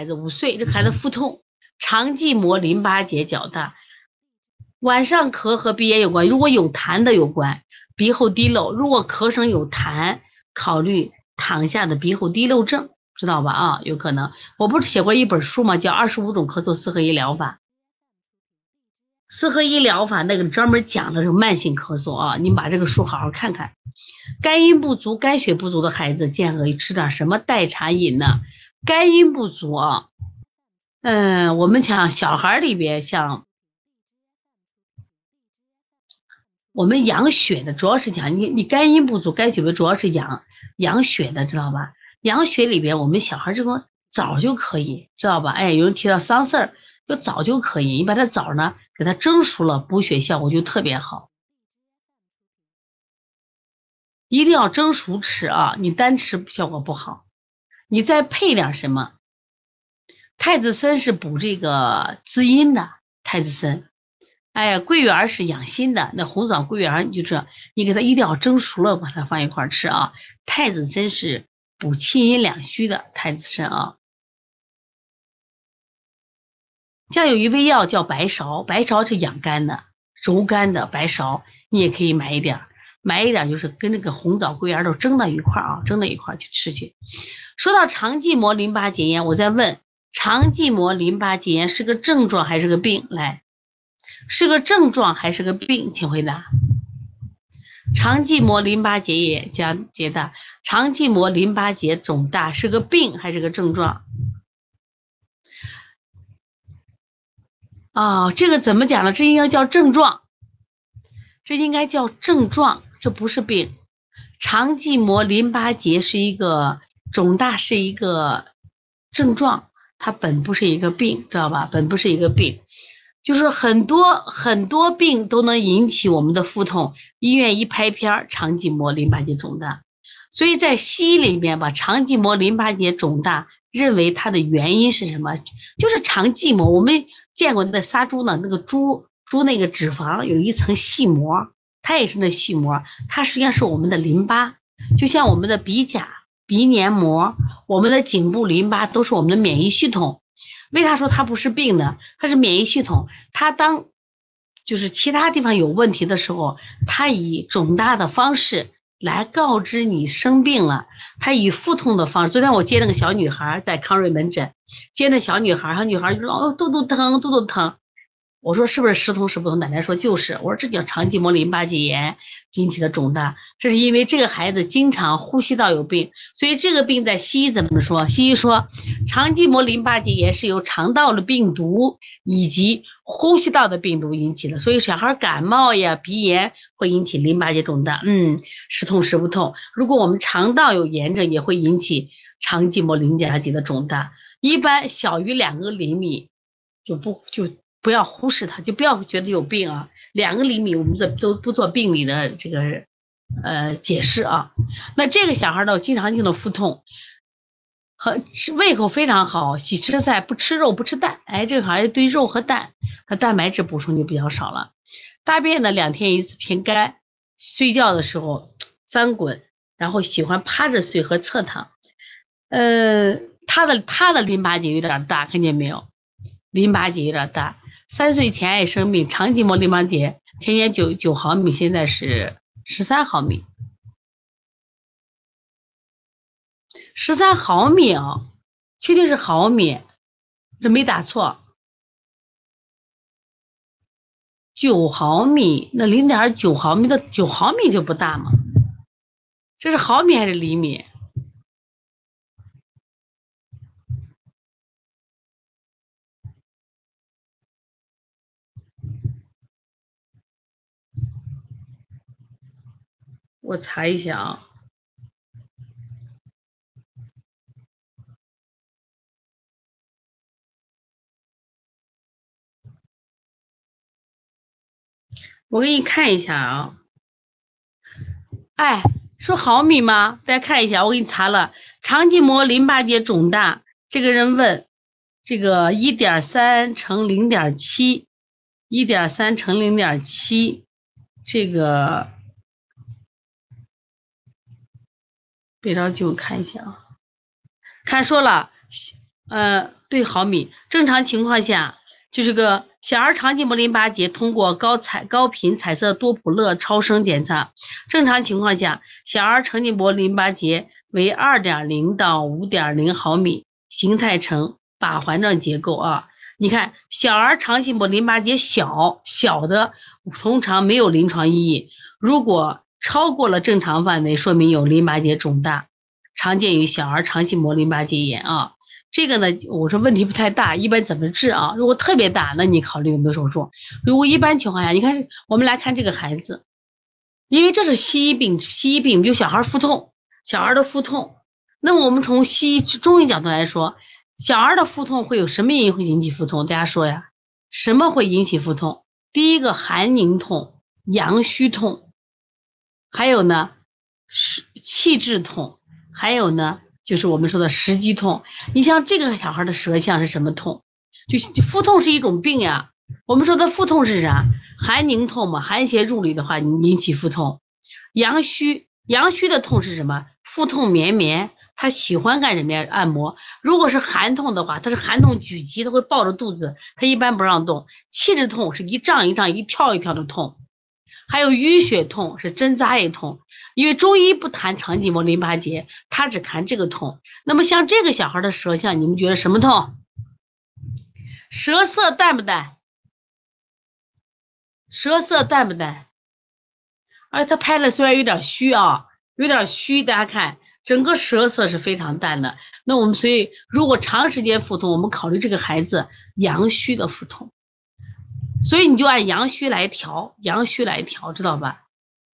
[0.00, 1.42] 孩子五岁，这孩子腹痛，
[1.80, 3.74] 肠系膜淋巴结较大，
[4.78, 7.62] 晚上咳和鼻炎有关，如果有痰的有关，
[7.96, 10.20] 鼻后滴漏，如果咳声有痰，
[10.54, 13.50] 考虑躺下的鼻后滴漏症，知道吧？
[13.50, 14.30] 啊，有可能。
[14.56, 15.76] 我不是写过一本书吗？
[15.76, 17.58] 叫《二十五种咳嗽四合一疗法》。
[19.34, 23.72] 四合一疗法那个专门讲的是慢性咳嗽啊，你把这个书好好看看。
[24.42, 28.42] 肝阴不足、肝血不足的孩子，建议吃点什么代茶饮呢？
[28.84, 30.08] 肝阴不足啊，
[31.02, 33.46] 嗯，我们讲小孩里边，像
[36.72, 40.44] 我们养血的，主要是讲你你肝阴不足、肝血不足，主要是养
[40.76, 41.94] 养血的，知道吧？
[42.22, 45.50] 养血里边，我们小孩这种枣就可以，知道吧？
[45.52, 46.74] 哎，有人提到桑葚儿。
[47.08, 51.30] 就枣就可以，你把它枣呢给它蒸熟了，补血效果就特别好。
[54.28, 57.24] 一定要蒸熟吃啊，你单吃效果不好。
[57.88, 59.14] 你再配点什么？
[60.36, 62.92] 太子参是补这个滋阴的，
[63.24, 63.88] 太子参。
[64.52, 70.12] 哎呀，桂圆是养心的，那红枣桂圆你就这，你给它一定要蒸熟了，把它放一块吃啊。
[70.46, 71.46] 太子参是
[71.78, 73.96] 补气阴两虚的，太子参啊。
[77.10, 79.84] 像有一味药叫白芍，白芍是养肝的、
[80.22, 80.86] 柔肝的。
[80.86, 82.60] 白芍你也可以买一点，
[83.02, 86.94] 买一点就是跟那个红枣、桂圆都蒸到一块啊，蒸到一块去吃去。
[87.56, 89.78] 说到肠系膜淋巴结炎，我在问：
[90.12, 93.06] 肠系膜淋巴结炎是个症状还是个病？
[93.10, 93.42] 来，
[94.28, 95.90] 是个症状还是个病？
[95.90, 96.44] 请回答。
[97.94, 100.32] 肠系膜淋巴结炎加结的，
[100.62, 104.04] 肠系膜淋巴结肿大是个病还是个症状？
[107.92, 109.12] 啊，这个怎么讲呢？
[109.12, 110.20] 这应该叫症状，
[111.44, 113.74] 这应该叫症状，这不是病。
[114.38, 116.80] 肠系膜淋巴结是一个
[117.12, 118.46] 肿大，是一个
[119.12, 119.68] 症状，
[119.98, 121.68] 它本不是一个病，知道吧？
[121.70, 122.60] 本不是一个病，
[123.22, 129.82] 就是很多很多病都能引起我们的腹痛，医院一拍片儿，肠系膜淋巴结肿大。
[130.30, 135.36] 所以在西医里面，把肠系膜淋巴结肿大，认为它的原因是什么？
[135.78, 137.06] 就是肠系膜，我们。
[137.38, 138.36] 见过那杀猪呢？
[138.42, 141.52] 那个猪猪那个脂肪有一层细膜，
[141.88, 144.56] 它也是那细膜，它实际上是我们的淋巴，
[144.98, 146.06] 就像我们的鼻甲、
[146.44, 147.34] 鼻黏膜、
[147.66, 150.20] 我们的颈部淋巴都是我们的免疫系统。
[150.70, 151.96] 为啥说它不是病呢？
[152.18, 153.86] 它是免疫系统，它当
[154.66, 158.66] 就是其他地方有问题的时候，它以肿大的方式
[159.00, 160.84] 来告知你生病了。
[161.20, 162.32] 它以腹痛的方式。
[162.34, 164.52] 昨天我接那个小女孩在康瑞门诊。
[164.92, 167.76] 接那小女孩，小女孩就说：“哦，肚肚疼，肚肚疼。”
[168.40, 172.16] 我说：“是不是食痛食不通？”奶奶说：“就是。”我说：“这叫肠系膜淋巴结炎
[172.54, 178.06] 引起的肿大，这是因为这个孩子经常呼吸道有病，所以这个病在西医怎么说？
[178.06, 178.68] 西医说，
[179.08, 188.00] 肠系膜淋巴结炎是由肠道的病毒以及呼吸道的病毒引起的，所以小孩感冒呀、鼻炎会引起淋巴结肿大。
[188.06, 189.54] 嗯，食痛食不痛。
[189.74, 192.10] 如果我们肠道有炎症，也会引起
[192.40, 194.12] 肠系膜淋巴结的肿大。
[194.40, 196.28] 一般小于两个厘米，
[196.84, 197.48] 就不就
[197.88, 199.88] 不要忽视它，就不要觉得有病啊。
[200.12, 202.84] 两个厘米，我们这都不做病理的这个
[203.42, 204.52] 呃解释啊。
[204.94, 206.84] 那这个小孩呢，经常性的腹痛，
[207.96, 208.20] 和
[208.58, 211.20] 胃口非常好，喜吃菜，不吃肉，不吃蛋。
[211.24, 212.74] 哎，这个孩子对肉和蛋，
[213.06, 214.72] 他蛋白质补充就比较少了。
[215.24, 216.96] 大便呢，两天一次偏干，
[217.38, 218.54] 睡觉的时候
[218.90, 219.40] 翻滚，
[219.78, 221.70] 然后喜欢趴着睡和侧躺，
[222.50, 223.18] 呃。
[223.50, 225.88] 他的他的淋巴结有点大，看见没有？
[226.50, 227.56] 淋巴结有点大，
[227.88, 233.44] 三岁前爱生病，肠系膜淋巴结前年九九毫米，现在是十三毫米，
[236.94, 238.30] 十三毫米啊，
[238.78, 239.80] 确定是毫米，
[240.60, 241.42] 这没打错，
[244.54, 248.30] 九毫米，那零点九毫米的九毫米就不大吗？
[249.58, 250.84] 这是毫米还是厘米？
[263.48, 264.46] 我查一下啊，
[275.48, 276.76] 我给你看一下啊。
[278.56, 278.82] 哎，
[279.18, 280.20] 说毫米吗？
[280.26, 283.64] 大家看一下，我给你查了，肠系膜淋巴结肿大。
[283.88, 284.68] 这个人问，
[285.24, 288.06] 这个一点三乘零点七，
[288.68, 290.66] 一点三乘零点七，
[291.24, 292.17] 这个。
[295.60, 296.78] 别着急，我看一下啊。
[297.84, 298.50] 看说了，
[299.30, 301.78] 呃，对毫米，正常情况下
[302.12, 307.52] 就是个小儿肠系膜淋巴结通过高彩高频彩色多普勒超声检查，
[307.88, 316.08] 正常情况下小儿肠系膜淋巴结为二点零到五点零毫米，形态呈靶环状结构啊。
[316.40, 319.72] 你看，小儿肠系膜淋巴结小小的，
[320.20, 321.70] 通常没有临床意义。
[321.98, 325.66] 如果超过了正常范围，说明有淋巴结肿大，
[326.14, 328.52] 常见于小儿肠系膜淋巴结炎啊。
[328.90, 331.54] 这个呢，我说问题不太大，一般怎么治啊？
[331.56, 333.50] 如果特别大，那你考虑有没有手术？
[333.84, 336.44] 如果一般情况下，你看我们来看这个孩子，
[337.28, 339.92] 因为这是西医病，西医病，比如小孩腹痛，
[340.24, 341.16] 小孩的腹痛，
[341.60, 343.76] 那我们从西医中医角度来说。
[344.16, 346.44] 小儿的腹痛会有什么原因会引起腹痛？
[346.44, 347.04] 大家说呀，
[347.50, 348.82] 什么会引起腹痛？
[349.12, 350.54] 第一个寒凝痛、
[350.86, 351.87] 阳虚痛，
[352.90, 353.50] 还有呢
[354.06, 355.58] 是气滞痛，
[355.94, 358.22] 还有呢就是我们说的食积痛。
[358.54, 360.62] 你像这个小孩的舌象是什么痛？
[361.08, 362.70] 就腹痛是一种病呀。
[363.06, 364.24] 我们说的腹痛是啥？
[364.58, 367.40] 寒凝痛嘛，寒邪入里的话引起腹痛。
[367.92, 370.06] 阳虚，阳虚的痛是什么？
[370.22, 371.30] 腹痛绵绵。
[371.60, 372.66] 他喜欢干什么呀？
[372.70, 373.16] 按摩。
[373.42, 377.66] 如果是寒痛的话，他是寒痛聚集，他会抱着肚子，他一般不让动。
[377.90, 380.37] 气滞痛是一胀一胀、一跳一跳的痛，
[381.08, 383.20] 还有淤血痛是针扎一痛。
[383.54, 387.00] 因为中医不谈肠系膜淋巴结，他只谈这个痛。
[387.24, 389.74] 那么像这个小孩的舌象，你们觉得什么痛？
[391.28, 392.56] 舌色淡不淡？
[394.70, 395.86] 舌色淡不淡？
[397.10, 400.38] 哎，他拍的虽然有点虚啊，有点虚，大家看。
[400.64, 407.32] 整个舌色是非常淡的，那我们所以如果长时间腹痛，我们考虑这个孩子阳虚的腹痛，
[408.44, 411.64] 所以你就按阳虚来调，阳虚来调，知道吧？